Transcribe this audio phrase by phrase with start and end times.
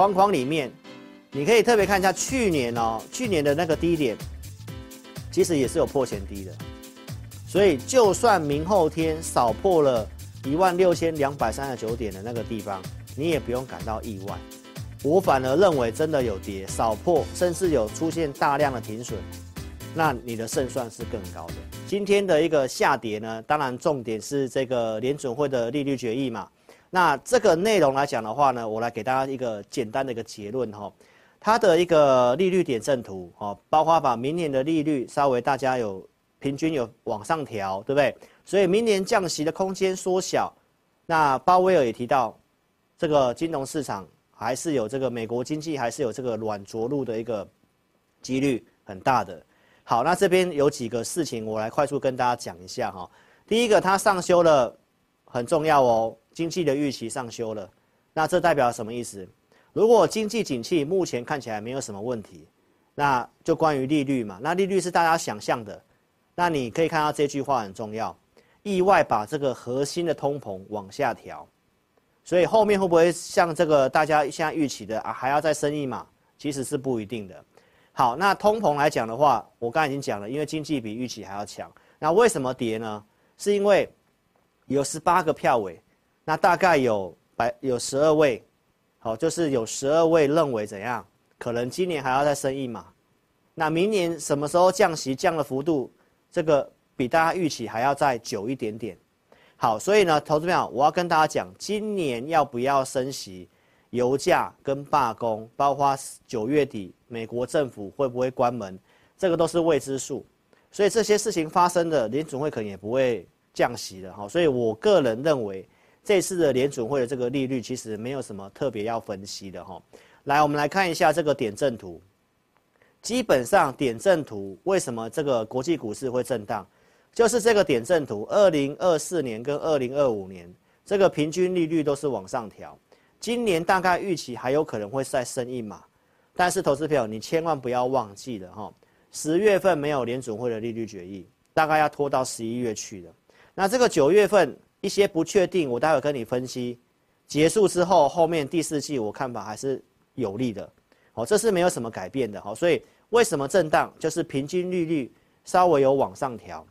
[0.00, 0.72] 框框里面，
[1.30, 4.16] 你可以特别看一下去年哦，去年的那个低点，
[5.30, 6.52] 其实也是有破前低的。
[7.46, 10.08] 所以就算明后天少破了
[10.42, 12.80] 一万六千两百三十九点的那个地方，
[13.14, 14.38] 你也不用感到意外。
[15.02, 19.18] 我反而认为真的有跌，少破，甚至有出现大量的停损，
[19.94, 21.54] 那你的胜算是更高的。
[21.86, 26.48] 今天的一个下跌呢，当然重点是这个联准会的利率决议嘛。
[26.90, 30.92] 那这个内容来讲的话呢，我来给大家一个简单的一个结论哈。
[31.38, 36.06] 它的一个利率点阵图哈，包括把明年的利率稍微大家有
[36.38, 38.14] 平均有往上调，对不对？
[38.44, 40.52] 所以明年降息的空间缩小。
[41.06, 42.38] 那鲍威尔也提到，
[42.98, 47.48] 这个金融市场还是有这个美国经济还是有这个软着陆的一个
[48.20, 49.42] 几率很大的。
[49.82, 53.10] 好，那这边有几个事情，我来快速跟大家讲一下哈。
[53.46, 54.78] 第一个，它上修了，
[55.24, 57.68] 很重要哦，经济的预期上修了，
[58.12, 59.28] 那这代表什么意思？
[59.72, 62.46] 如果经济景气目前看起来没有什么问题，
[62.94, 65.82] 那就关于利率嘛，那利率是大家想象的，
[66.34, 68.16] 那你可以看到这句话很重要，
[68.62, 71.46] 意外把这个核心的通膨往下调，
[72.24, 76.06] 所以后面会不会像这个大家现在预期的啊，还要再升一码？
[76.38, 77.44] 其实是不一定的。
[77.92, 81.70] 好，那通膨来讲的话，我刚才已经讲了，因为经济比预期还要强。
[81.98, 83.04] 那为什么跌呢？
[83.36, 83.88] 是因为
[84.66, 85.78] 有十八个票委，
[86.30, 88.40] 那大概有百有十二位，
[89.00, 91.04] 好，就是有十二位认为怎样，
[91.36, 92.86] 可能今年还要再升一码。
[93.52, 95.92] 那明年什么时候降息，降的幅度，
[96.30, 98.96] 这个比大家预期还要再久一点点。
[99.56, 103.48] 好，所以呢，投资朋友，我要跟大家讲，今年要不要升息？
[103.90, 108.78] 油价跟罢工，包括九月底美国政府会不会关门，
[109.18, 110.24] 这个都是未知数。
[110.70, 114.28] 所以这些事情发生的，联总会可能也不会降息的哈。
[114.28, 115.68] 所以我个人认为，
[116.10, 119.80] 这次的联准会的这个利率其实没有什么特别要分析的哈。
[120.24, 122.02] 来，我们来看一下这个点阵图。
[123.00, 126.66] 基本上点阵图为什么这个国际股市会震荡，
[127.12, 130.52] 就是这个点阵图，二零二四年跟二零二五年
[130.84, 132.76] 这个平均利率都是往上调。
[133.20, 135.80] 今年大概预期还有可能会再升一码，
[136.34, 138.74] 但是投资朋友你千万不要忘记了哈，
[139.12, 143.12] 十月份没有联准会的利率决议，大概要拖到十一月去了。
[143.54, 146.78] 那这个九月份一些不确定，我待会跟你分析，
[147.26, 149.82] 结束之后后面第四季我看法还是
[150.14, 150.70] 有利的，
[151.14, 152.54] 哦，这是没有什么改变的好。
[152.54, 153.92] 所以为什么震荡？
[153.98, 155.12] 就是平均利率
[155.44, 156.66] 稍微有往上调，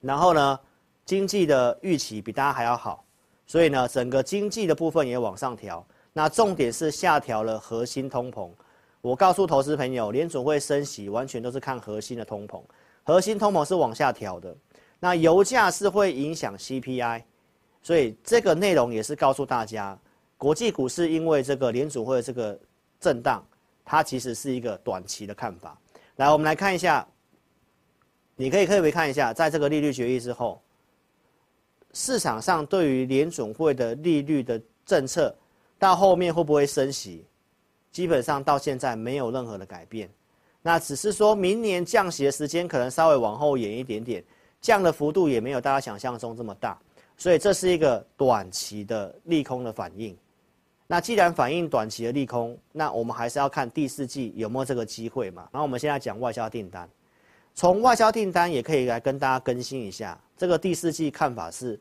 [0.00, 0.60] 然后呢，
[1.04, 3.04] 经济的预期比大家还要好。
[3.46, 8.50] 所以呢，整个经济的部分也往上调，那重点是下调了核心通膨。
[9.00, 12.60] 我告诉投资朋友，联准会升息完全都是看核心的通膨，
[13.04, 14.54] 核心通膨是往下调的。
[15.00, 17.22] 那油价是会影响 CPI，
[17.88, 19.98] 所以这个内容也是告诉大家，
[20.36, 22.60] 国际股市因为这个联储会这个
[23.00, 23.42] 震荡，
[23.82, 25.74] 它其实是一个短期的看法。
[26.16, 27.08] 来，我们来看一下，
[28.36, 30.60] 你可以特别看一下，在这个利率决议之后。
[31.94, 35.34] 市场上对于联准会的利率的政策，
[35.78, 37.24] 到后面会不会升息，
[37.90, 40.10] 基本上到现在没有任何的改变。
[40.60, 44.22] 那只是说明年降息的时间可能稍微往后延一点点，
[44.60, 46.78] 降的幅度也没有大家想象中这么大。
[47.18, 50.16] 所以这是一个短期的利空的反应。
[50.86, 55.46] 那既然反映短期的利空，那我们还是要看第四季有没有这个机会嘛。
[55.52, 56.88] 然后我们现在讲外销订单。
[57.54, 61.78] 从外销订单也可以来跟大家更新一下，这个第四季看法是，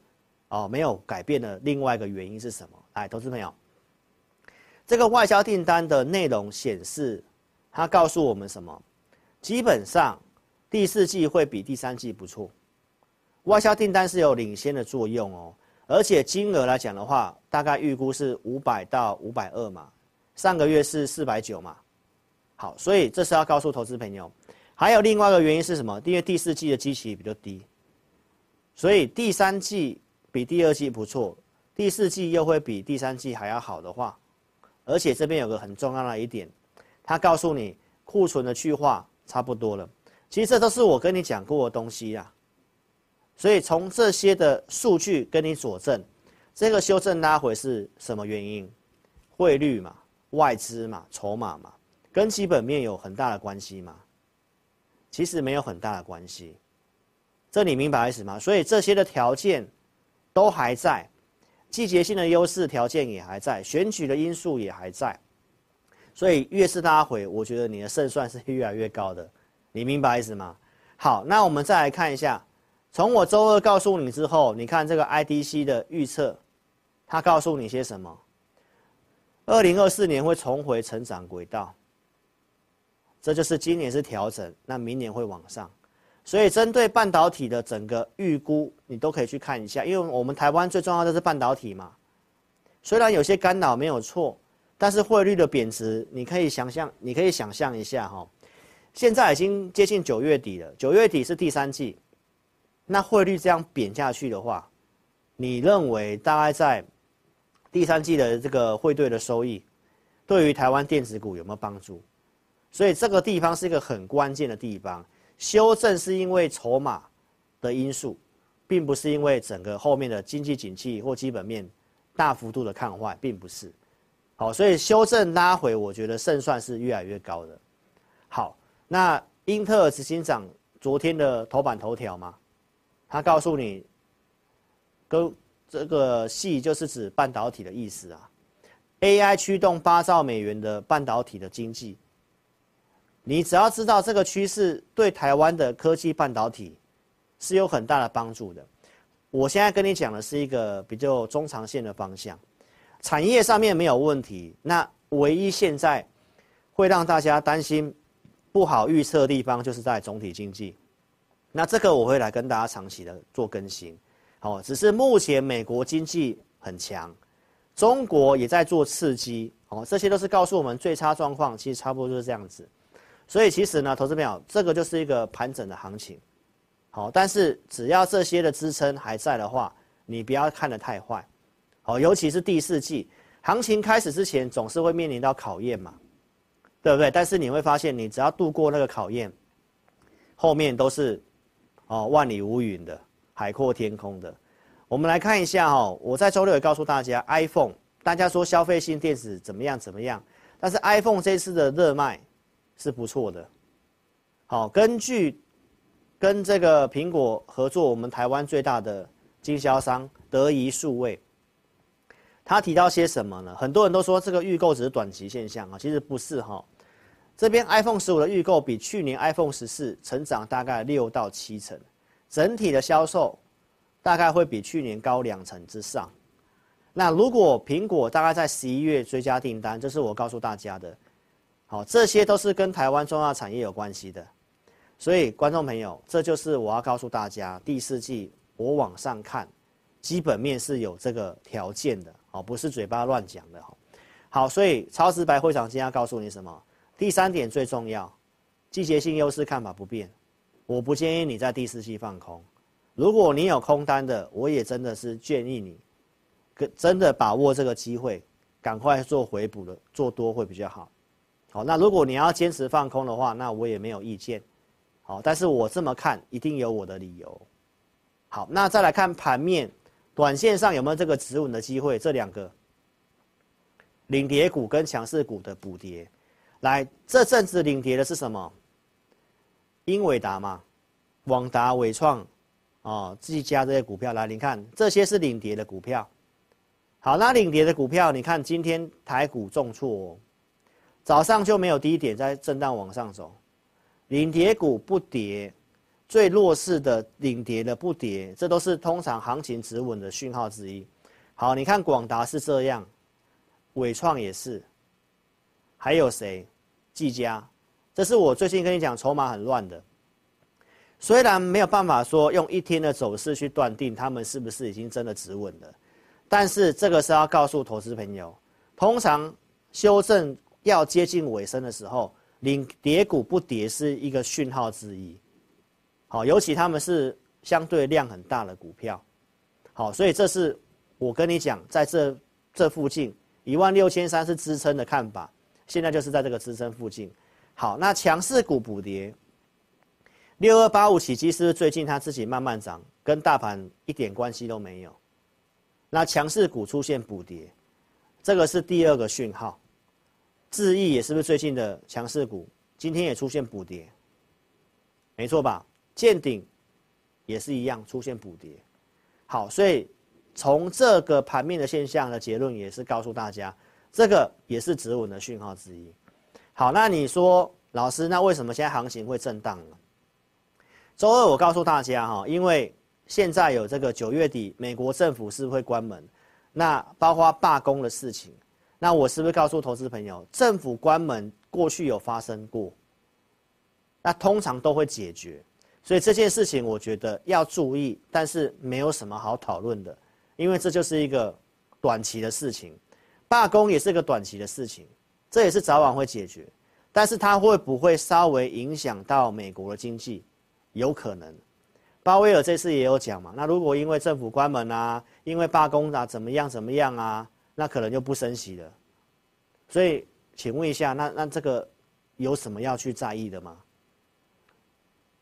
[0.49, 2.77] 哦，没有改变的另外一个原因是什么？
[2.95, 3.53] 来，投资朋友，
[4.87, 7.23] 这个外销订单的内容显示，
[7.71, 8.81] 它告诉我们什么？
[9.39, 10.19] 基本上
[10.69, 12.49] 第四季会比第三季不错，
[13.47, 15.53] 外销订单是有领先的作用哦，
[15.87, 19.89] 而且金额来讲的话，大概预估是五百到五百二嘛，
[20.35, 21.77] 上个月是四百九嘛，
[22.57, 24.29] 好，所以这是要告诉投资朋友。
[24.75, 25.99] 还有另外一个原因是什么？
[26.03, 27.65] 因为第四季的基期比较低，
[28.75, 31.35] 所以第三季比第二季不错，
[31.73, 34.19] 第四季又会比第三季还要好的话，
[34.83, 36.49] 而且这边有个很重要的一点，
[37.01, 39.87] 它告诉你库存的去化差不多了。
[40.29, 42.29] 其实这都是我跟你讲过的东西呀，
[43.37, 46.03] 所以从这些的数据跟你佐证，
[46.53, 48.69] 这个修正拉回是什么原因？
[49.29, 49.95] 汇率嘛，
[50.31, 51.71] 外资嘛，筹码嘛，
[52.11, 53.95] 跟基本面有很大的关系嘛。
[55.09, 56.57] 其实没有很大的关系，
[57.49, 58.37] 这你明白意思吗？
[58.37, 59.67] 所以这些的条件
[60.33, 61.09] 都还在，
[61.69, 65.17] 季节性的优势条件也还在，选举的因素也还在，
[66.13, 69.27] 所以越是拉回，我觉得你的胜算是越来越高的，
[69.71, 70.55] 你明白意思吗？
[70.97, 72.45] 好，那我们再来看一下，
[72.97, 76.35] 从我周二告诉你之后，你看这个 IDC 的预测，
[77.05, 78.19] 它告诉你些什么？
[79.45, 81.71] 二零二四年会重回成长轨道。
[83.21, 85.69] 这就是今年是调整，那明年会往上。
[86.25, 91.91] 所以针对半导体的整个预估，你都可以去看一下，因为我们台湾最重要的是半导体嘛。
[92.81, 94.35] 虽然有些干扰没有错，
[94.75, 98.27] 但是汇率的贬值，你可以想象，你可以想象一下哈。
[98.95, 101.95] 现在已经接近九月底了，九月底是第三季，
[102.87, 104.67] 那汇率这样贬下去的话，
[105.35, 106.83] 你认为大概在
[107.71, 109.63] 第三季的这个汇兑的收益，
[110.25, 112.01] 对于台湾电子股有没有帮助？
[112.71, 115.05] 所以这个地方是一个很关键的地方，
[115.37, 117.03] 修正是因为筹码
[117.61, 118.17] 的因素，
[118.65, 121.69] 并不是因为整个后面的经济景气或基本面。
[122.15, 123.71] 大幅度的看坏，并不是，
[124.37, 127.59] 好，所以修正拉回，我觉得胜算是越来越高的。
[128.27, 128.57] 好，
[128.87, 130.43] 那英特尔执行长
[130.81, 132.33] 昨天的头版头条嘛，
[133.09, 133.85] 他告诉你，
[135.07, 135.33] 跟
[135.69, 138.29] 这个系就是指半导体的意思啊
[139.01, 141.97] ，AI 驱动八兆美元的半导体的经济，
[143.23, 146.77] 你只要知道这个趋势对台湾的科技半导体
[147.39, 148.65] 是有很大的帮助的。
[149.29, 152.39] 我现在跟你讲的是一个比较中长线的方向，
[153.01, 154.55] 产业上面没有问题。
[154.61, 156.05] 那唯一现在
[156.73, 157.93] 会让大家担心、
[158.51, 160.75] 不好预测的地方，就是在总体经济。
[161.57, 163.97] 那这个我会来跟大家长期的做更新。
[164.37, 167.11] 好，只是目前美国经济很强，
[167.75, 169.51] 中国也在做刺激。
[169.69, 172.69] 哦，这些都是告诉我们最差状况，其实差不多就是这样子。
[173.27, 176.19] 所以其实呢，投资朋友，这个就是一个盘整的行情。
[176.91, 179.73] 好，但是只要这些的支撑还在的话，
[180.05, 181.27] 你不要看得太坏。
[181.81, 183.09] 好，尤其是第四季
[183.41, 185.91] 行情开始之前，总是会面临到考验嘛，
[186.83, 187.09] 对不对？
[187.09, 189.33] 但是你会发现，你只要度过那个考验，
[190.35, 191.19] 后面都是
[191.87, 192.99] 哦万里无云的，
[193.33, 194.33] 海阔天空的。
[194.87, 197.73] 我们来看一下哦，我在周六也告诉大家，iPhone，
[198.03, 200.23] 大家说消费性电子怎么样怎么样，
[200.59, 202.19] 但是 iPhone 这次的热卖
[202.77, 203.49] 是不错的。
[204.45, 205.41] 好，根据。
[206.19, 209.07] 跟这个苹果合作，我们台湾最大的
[209.39, 211.21] 经销商德仪数位，
[212.43, 213.55] 他提到些什么呢？
[213.55, 216.65] 很多人都说这个预购只是短期现象啊，其实不是哈。
[217.37, 221.79] 这边 iPhone 十五的预购比去年 iPhone 十四成长大概六到七成，
[222.27, 223.37] 整体的销售
[224.01, 226.09] 大概会比去年高两成之上。
[226.93, 230.97] 那如果苹果大概在十一月追加订单，这是我告诉大家的，
[231.67, 234.25] 好，这些都是跟台湾重要产业有关系的。
[234.97, 239.47] 所以，观众朋友，这就是我要告诉大家，第四季我往上看，
[240.01, 243.77] 基本面是有这个条件的，哦，不是嘴巴乱讲的，哈。
[244.29, 246.63] 好，所以超直白会长今天要告诉你什么？
[246.97, 248.11] 第三点最重要，
[248.71, 250.11] 季节性优势看法不变，
[250.65, 252.43] 我不建议你在第四季放空。
[252.95, 255.79] 如果你有空单的，我也真的是建议你，
[256.55, 258.23] 跟真的把握这个机会，
[258.59, 260.89] 赶快做回补的，做多会比较好。
[261.51, 264.41] 好，那如果你要坚持放空的话，那我也没有意见。
[265.03, 267.41] 好，但是我这么看，一定有我的理由。
[268.27, 269.71] 好，那再来看盘面，
[270.15, 271.99] 短线上有没有这个止稳的机会？
[271.99, 272.51] 这两个
[274.07, 276.09] 领跌股跟强势股的补跌，
[276.61, 278.51] 来，这阵子领跌的是什么？
[279.85, 280.61] 英伟达嘛，
[281.25, 282.25] 广达、伟创，
[282.81, 286.07] 哦，技嘉这些股票，来，你看这些是领跌的股票。
[286.99, 290.17] 好，那领跌的股票，你看今天台股重挫哦，
[291.03, 293.33] 早上就没有低点，在震荡往上走。
[294.07, 295.53] 领跌股不跌，
[296.09, 300.85] 最弱势的领跌的不跌，这都是通常行情止稳的讯号之一。
[301.33, 302.85] 好，你看广达是这样，
[303.73, 304.61] 伟创也是，
[305.77, 306.45] 还有谁？
[306.93, 307.47] 技嘉，
[307.93, 309.81] 这是我最近跟你讲筹码很乱的。
[310.99, 315.73] 虽然没有办法说用一天的走势去断定他们是不是已经真的止稳了，
[316.27, 318.37] 但是这个是要告诉投资朋友，
[318.75, 319.33] 通常
[319.71, 322.13] 修正要接近尾声的时候。
[322.41, 325.19] 领跌股不跌是一个讯号之一，
[326.07, 329.03] 好，尤其他们是相对量很大的股票，
[329.73, 330.55] 好，所以这是
[330.99, 332.15] 我跟你讲，在这
[332.53, 333.11] 这附近
[333.43, 335.27] 一万六千三是支撑的看法，
[335.67, 337.11] 现在就是在这个支撑附近。
[337.53, 339.13] 好，那强势股补跌，
[340.37, 344.95] 六二八五启碁是不是最近它自己慢慢涨，跟大盘一点关系都没有？
[345.89, 347.51] 那强势股出现补跌，
[348.21, 349.59] 这个是第二个讯号。
[350.49, 352.47] 智易也是不是最近的强势股？
[352.77, 353.89] 今天也出现补跌，
[355.15, 355.65] 没错吧？
[355.95, 356.45] 健鼎
[357.25, 358.51] 也是一样出现补跌。
[359.25, 359.89] 好，所以
[360.35, 363.53] 从这个盘面的现象的结论也是告诉大家，
[363.97, 365.91] 这个也是止稳的讯号之一。
[366.53, 369.75] 好，那你说老师，那为什么现在行情会震荡呢？
[370.95, 372.71] 周二我告诉大家哈，因为
[373.07, 376.07] 现在有这个九月底美国政府是会关门，
[376.53, 378.31] 那包括罢工的事情。
[378.77, 382.71] 那我是不是告诉投资朋友，政府关门过去有发生过？
[384.03, 385.43] 那通常都会解决，
[385.81, 389.97] 所以这件事情我觉得要注意，但是没有什么好讨论的，
[390.35, 391.35] 因为这就是一个
[391.81, 392.77] 短期的事情，
[393.27, 394.87] 罢工也是一个短期的事情，
[395.29, 396.47] 这也是早晚会解决，
[396.91, 400.23] 但是它会不会稍微影响到美国的经济？
[400.73, 401.33] 有可能。
[402.03, 408.71] 鲍威尔这次也有讲嘛，那如果因为政府关门啊，因为罢工啊，怎么样怎么样啊，那可能就不升息了。
[409.67, 411.67] 所以，请问一下，那那这个
[412.15, 413.57] 有什么要去在意的吗？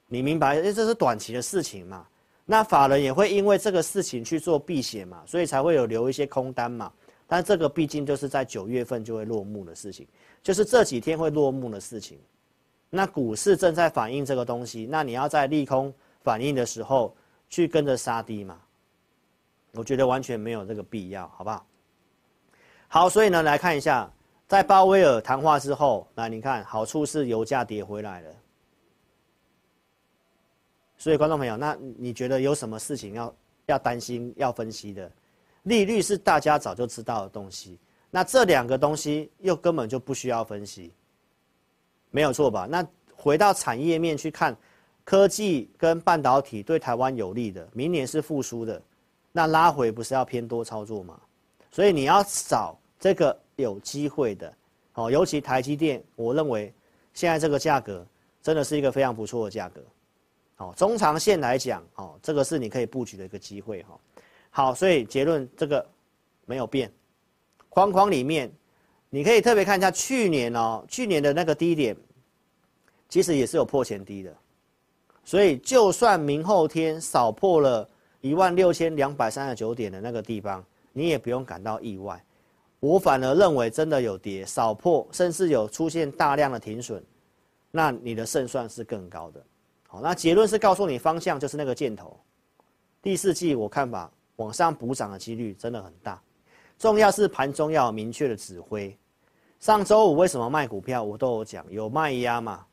[0.07, 2.05] 你明白，因为这是短期的事情嘛。
[2.45, 6.93] 那法人也会因为这个事情去做避险嘛，所以才会有留一些空单嘛。
[7.27, 10.07] 但这个毕竟就是在九月份就会落幕的事情，
[10.43, 12.19] 就是这几天会落幕的事情。
[12.89, 17.15] 那股市正在反映这个东西，那你要在利空反应的时候
[17.49, 18.59] 去跟着杀低嘛？
[19.73, 21.65] 我觉得完全没有这个必要，好不好？
[22.87, 24.09] 好，所以呢，来看一下，
[24.47, 28.29] 在鲍威尔谈话之后，那你看好处是油价跌回来了。
[30.97, 35.11] 所以，观众朋友，那你觉得有什么事情要要担心、要分析的？
[35.65, 37.77] 利率是大家早就知道的东西，
[38.09, 40.91] 那这两个东西又根本就不需要分析，
[42.11, 42.67] 没有错吧？
[42.69, 44.55] 那回到产业面去看，
[45.03, 48.79] 科技跟半导体对台湾有利的，明年是复苏的，
[49.31, 51.19] 那拉回不是要偏多操作吗？
[51.71, 54.53] 所以你要找这个有机会的，
[54.93, 56.71] 哦，尤其台积电，我认为
[57.13, 58.05] 现在这个价格
[58.41, 59.81] 真的是一个非常不错的价格。
[60.57, 63.99] 好，中长线来讲，哦，这个是你可以布局的一个机会，哈。
[64.57, 65.85] 好，所以结论这个
[66.45, 66.89] 没有变，
[67.67, 68.49] 框框里面，
[69.09, 71.93] 你可以特别看一下去年哦，去年的那个低点，
[73.09, 74.33] 其实也是有破前低的，
[75.25, 77.85] 所以就算明后天少破了
[78.21, 82.23] 一万六千两百三十九点的那个地方，你也不用感到意外。
[82.79, 87.03] 我反而认为真的有跌，少破，甚至有出现大量的停损，
[87.71, 89.43] 那你的胜算是更高的。
[89.85, 92.17] 好那结论是告诉你方向就是那个箭头，
[93.01, 96.21] 第四季我看法往上补涨的几率真的很大，
[96.77, 98.97] 重要是盘中要有明确的指挥。
[99.59, 102.65] 上周五为什么卖股票我都有讲，有卖压嘛，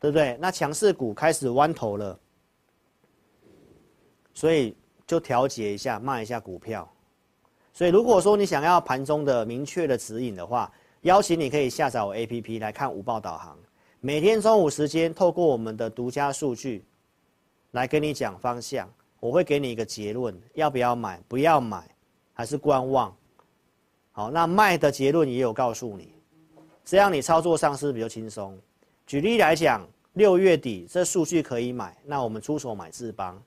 [0.00, 0.36] 对不对？
[0.40, 2.18] 那强势股开始弯头了，
[4.32, 4.76] 所以
[5.06, 6.90] 就调节一下卖一下股票。
[7.72, 13.56] 所以如果说你想要盘中的明确的指引的话，邀请你可以下载我 APP 来看午报导航。
[14.00, 16.84] 每天中午时间，透过我们的独家数据，
[17.72, 18.88] 来跟你讲方向。
[19.20, 21.20] 我会给你一个结论，要不要买？
[21.26, 21.88] 不要买，
[22.32, 23.14] 还是观望？
[24.12, 26.12] 好，那卖的结论也有告诉你，
[26.84, 28.58] 这样你操作上是比较轻松。
[29.06, 33.40] 举例来讲，六月底这数据可以买，那我们出手买智邦，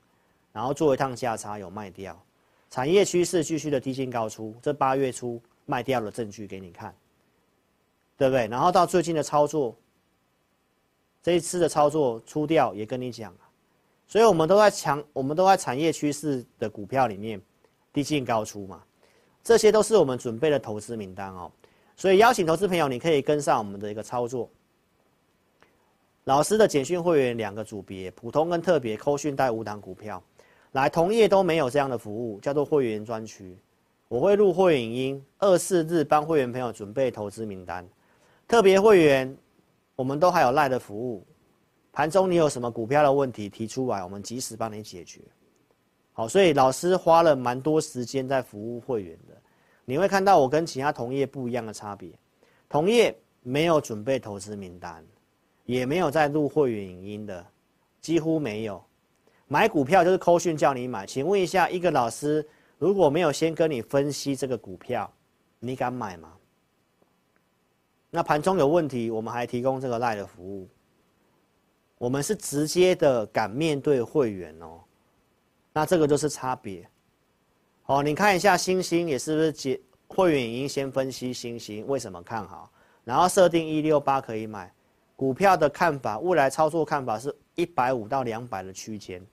[0.51, 2.17] 然后做一趟价差有卖掉，
[2.69, 6.95] 产业趋势继续的低进高出，这八月初卖掉的证据给你看，
[8.17, 8.47] 对不对？
[8.47, 9.75] 然后到最近的操作。
[11.23, 13.31] 这一次的操作出掉也跟你讲，
[14.12, 17.41] 所以我们都在强，我们都在产业趋势的股票里面
[17.94, 18.84] 低进高出嘛，
[19.41, 21.50] 这些都是我们准备的投资名单哦。
[21.96, 24.50] 所以邀请投资朋友，你可以跟上我们的一个操作。
[26.25, 30.22] 老师的简讯会员两个组别，普通跟特别，扣讯带五档股票，
[30.74, 33.58] 来同业都没有这样的服务，叫做会员专区。
[34.10, 37.88] 我会录会员影音，二四日帮会员朋友准备投资名单，
[38.46, 39.34] 特别会员。
[39.96, 41.24] 我们都还有赖的服务，
[41.91, 45.21] 盘中你有什么股票的问题提出来，我们及时帮你解决。
[46.13, 49.36] 好，所以老师花了蛮多时间在服务会员的。
[49.86, 52.12] 你会看到我跟其他同业不一样的差别，
[52.69, 55.03] 同业没有准备投资名单，
[55.65, 57.45] 也没有在录会员影音的，
[58.00, 58.81] 几乎没有。
[59.48, 65.12] 买股票就是扣讯叫你买，请问一下，一个老师如果没有先跟你分析这个股票，
[65.60, 66.33] 你敢买吗？
[68.10, 70.69] 那盘中有问题，我们还提供这个赖的服务。
[72.01, 74.81] 我们是直接的敢面对会员哦，
[75.72, 76.89] 那这个就是差别。
[77.84, 82.72] 好，你看一下星星也是不是结会员已经先分析星星为什么看好，
[83.03, 84.74] 然后设定一六八可以买。
[85.15, 89.24] 股票的看法，未来操作看法是一百五到两百的区间，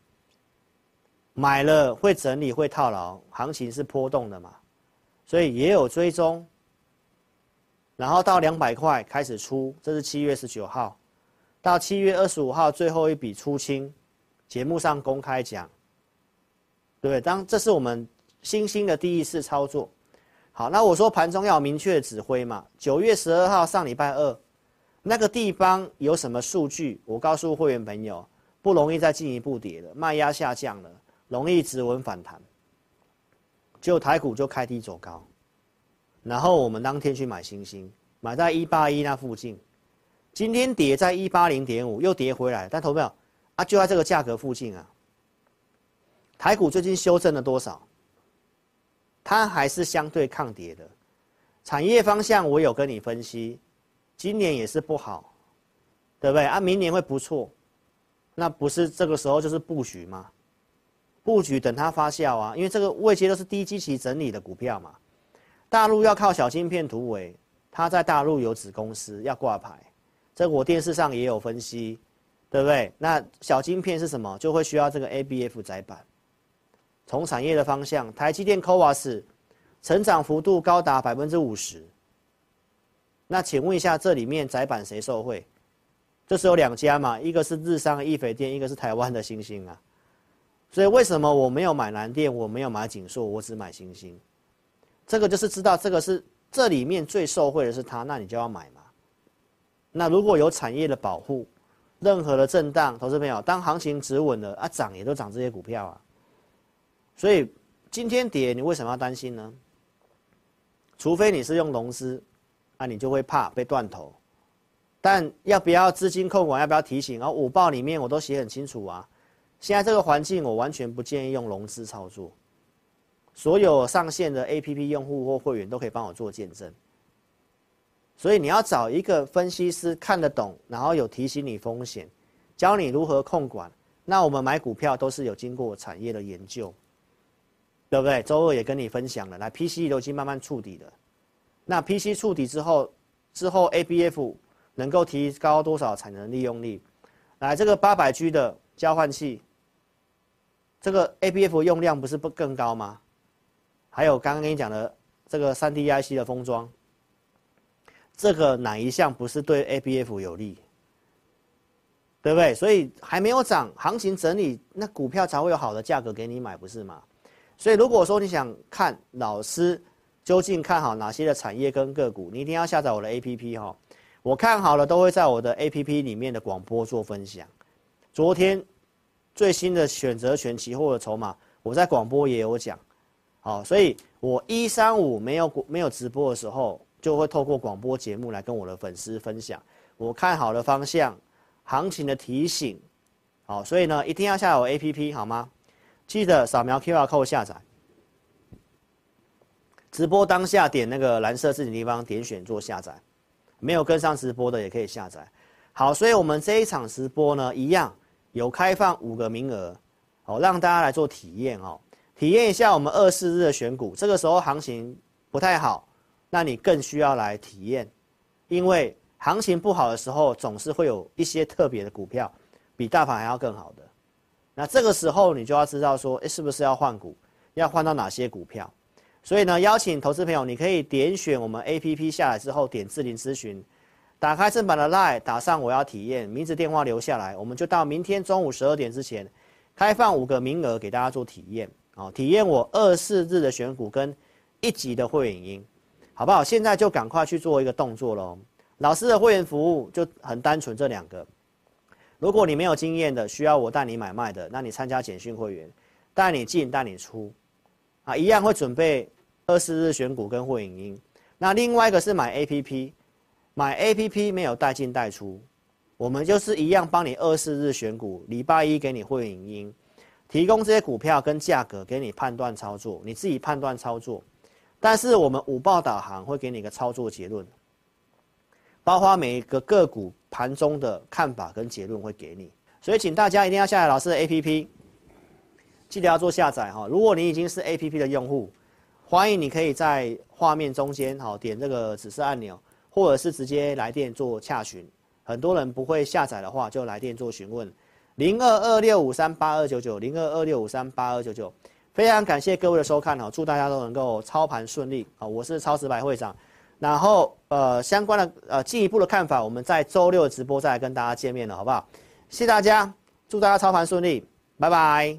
[1.33, 4.55] 买了会整理会套牢，行情是波动的嘛，
[5.25, 6.47] 所以也有追踪。
[7.97, 10.98] 然后到两百块开始出，这是七月十九号，
[11.61, 13.93] 到七月二十五号最后一笔出清，
[14.47, 15.69] 节目上公开讲，
[17.01, 17.21] 对？
[17.21, 18.07] 当这是我们
[18.43, 19.91] 新兴的第一次操作，
[20.53, 22.65] 好，那我说盘中要有明确的指挥嘛。
[22.79, 24.41] 九月十二号上礼拜二，
[25.03, 27.01] 那个地方有什么数据？
[27.05, 28.27] 我告诉会员朋友，
[28.63, 30.91] 不容易再进一步跌了，卖压下降了，
[31.27, 32.41] 容易止稳反弹，
[33.81, 35.25] 就台股就开低走高。
[36.23, 39.59] 然后我们当天去买星星，买在一八一那附近，
[40.33, 43.13] 今天跌在一八零点五，又跌回来，但投票
[43.57, 44.87] 啊，就在这个价格附近啊。
[46.37, 47.83] 台股最近修正了多少？
[49.25, 50.89] 它还是相对抗跌的，
[51.65, 53.61] 产业方向我有跟你分析，
[54.17, 55.35] 今年也是不好，
[56.21, 56.61] 对不对啊？
[56.61, 57.51] 明年会不错，
[58.35, 60.31] 那不是这个时候就是布局吗？
[61.25, 64.95] 布局等它发酵啊，因为这个位阶都是低基期整理的股票嘛。
[65.69, 67.37] 大陆要靠小晶片突围，
[67.71, 69.79] 它在大陆有子公司要挂牌，
[70.39, 71.99] 这我电视上也有分析，
[72.49, 72.93] 对不对？
[72.97, 74.39] 那小晶片是什么？
[74.39, 75.99] 就会需要这个 ABF 载板。
[77.09, 79.25] 从产业的方向，台积电 CoWoS
[79.83, 81.85] 成长幅度高达百分之五十。
[83.27, 85.45] 那请问一下，这里面载板谁受惠？
[86.25, 89.77] 这是有两家嘛，一个是日商易斐电，一个是台湾的星星啊。
[90.71, 94.17] 所以为什么我没有买蓝电，我没有买景硕，我只买星星？
[95.05, 98.83] 这个就是知道这个是这里面最受惠的是它，那你就要买嘛。
[99.93, 101.47] 那如果有产业的保护，
[101.99, 106.01] 任何的震荡，投资朋友，当行情止稳了啊，涨也都涨这些股票啊。
[107.17, 107.53] 所以
[107.91, 109.53] 今天跌，你为什么要担心呢？
[110.97, 112.23] 除非你是用融资，
[112.77, 114.13] 啊，你就会怕被断头。
[115.01, 116.61] 但要不要资金控管？
[116.61, 117.21] 要不要提醒？
[117.21, 119.09] 啊，午报里面我都写很清楚啊。
[119.61, 122.31] 现在这个环境，我完全不建议用融资操作。
[123.35, 126.73] 所有上线的 APP 用户或会员都可以帮我做见证，
[128.19, 132.07] 所以你要找一个分析师看得懂，然后有提醒你风险，
[132.57, 133.71] 教你如何控管。
[134.05, 136.75] 那我们买股票都是有经过产业的研究，
[137.89, 138.21] 对不对？
[138.25, 140.93] 周二也跟你分享了，来 PCE 都已经慢慢触底了。
[141.65, 142.93] 那 PC 触底之后，
[143.33, 144.35] 之后 ABF
[144.75, 146.83] 能够提高多少产能利用率？
[147.39, 149.41] 来这个八百 G 的交换器，
[150.81, 152.99] 这个 ABF 用量不是不更高吗？
[153.91, 154.97] 还有刚刚跟你讲的
[155.29, 156.69] 这个三 D IC 的封装，
[158.19, 160.59] 这个哪一项不是对 ABF 有利？
[162.21, 162.53] 对不对？
[162.53, 167.01] 所以还没有涨，行情整理，那股票才会有好的价格给你买，不是吗？
[167.57, 169.81] 所以如果说你想看老师
[170.25, 173.75] 究竟看好哪些的产业跟个股，你一定要下载我的 APP 哈。
[174.23, 177.47] 我看好了都会在我的 APP 里面的广播做分享。
[178.13, 178.63] 昨天
[179.33, 182.77] 最新的选择权期货的筹码，我在广播也有讲。
[183.41, 189.63] 好，所以我一三五没有没有直播的时候，就会透过广播节目来跟我的粉丝分享
[189.97, 191.17] 我看好的方向、
[191.65, 192.81] 行情的提醒。
[193.47, 195.49] 好，所以呢，一定要下载 APP 好吗？
[196.07, 197.57] 记得扫描 QR code 下载。
[199.91, 202.95] 直播当下点那个蓝色字体地方点选做下载，
[203.59, 205.27] 没有跟上直播的也可以下载。
[205.73, 207.93] 好，所以我们这一场直播呢，一样
[208.33, 209.75] 有开放五个名额，
[210.23, 211.81] 好，让大家来做体验哦。
[212.15, 214.95] 体验一下我们二四日的选股，这个时候行情
[215.31, 215.88] 不太好，
[216.31, 217.91] 那你更需要来体验，
[218.49, 222.33] 因为行情不好的时候，总是会有一些特别的股票，
[222.77, 223.83] 比大盘还要更好的。
[224.55, 227.17] 那这个时候你就要知道说，诶，是不是要换股？
[227.55, 228.73] 要换到哪些股票？
[229.23, 233.63] 所以呢，邀请投资朋友，你可以点选我们 APP 下来之后，点智霖咨询，
[234.19, 239.29] 打开正版的 LINE，打上我要体验，名字电话留下来，我们就到明天中午十二点之前，
[239.75, 241.69] 开放五个名额给大家做体验。
[241.95, 244.17] 好，体验我二四日的选股跟
[244.61, 245.67] 一级的会员影音，
[246.19, 246.43] 好不好？
[246.43, 248.37] 现在就赶快去做一个动作喽。
[248.79, 251.25] 老师的会员服务就很单纯，这两个。
[252.19, 255.71] 如果你没有经验的，需要我带你买卖的，那你参加简讯会员，
[256.13, 257.33] 带你进带你出，
[258.03, 259.09] 啊，一样会准备
[259.47, 261.01] 二四日选股跟会影音。
[261.39, 262.93] 那另外一个是买 APP，
[263.55, 265.41] 买 APP 没有带进带出，
[265.97, 269.75] 我们就是一样帮你二四日选股，礼拜一给你会影音。
[270.29, 274.21] 提供这些股票跟价格给你判断操作，你自己判断操作。
[274.81, 277.47] 但是我们五报导航会给你一个操作结论，
[278.85, 282.51] 包括每一个个股盘中的看法跟结论会给你。
[282.81, 284.69] 所以请大家一定要下载老师的 APP，
[285.89, 286.87] 记得要做下载哈。
[286.87, 288.51] 如果你已经是 APP 的用户，
[289.05, 294.89] 欢迎你可以在画面中间好点这个指示按钮，或者是直接来电做洽询。
[295.25, 297.71] 很多人不会下载的话，就来电做询问。
[298.15, 301.53] 零二二六五三八二九九，零二二六五三八二九九，
[301.95, 305.27] 非常感谢各位的收看哈，祝大家都能够操盘顺利啊！
[305.27, 306.35] 我是超时白会长，
[306.79, 311.89] 然后呃相关的呃进一步的看法，我们在周六直播再来跟大家见面了，好不好？
[312.29, 312.93] 谢谢大家，
[313.29, 314.25] 祝大家操盘顺利，
[314.59, 315.19] 拜拜。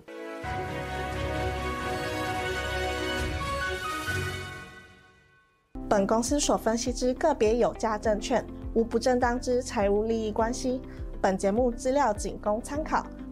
[5.90, 10.80] 本公司所分析之个别有价证券，无不正当之财务利益关系。
[11.20, 13.06] 本节目资料仅供参考，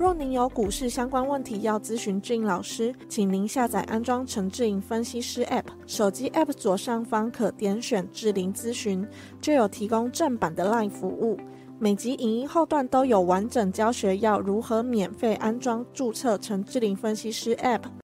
[0.00, 9.06] 若您有股市相关问题要咨询志颖老师，请您下载安装陈志颖分析师 App，手机 App 左上方可点选志玲咨询，
[9.42, 11.36] 就有提供正版的 LINE 服务。
[11.78, 17.99] 每集影音后段都有完整教学，要如何免费安装、注册陈志玲分析师 App。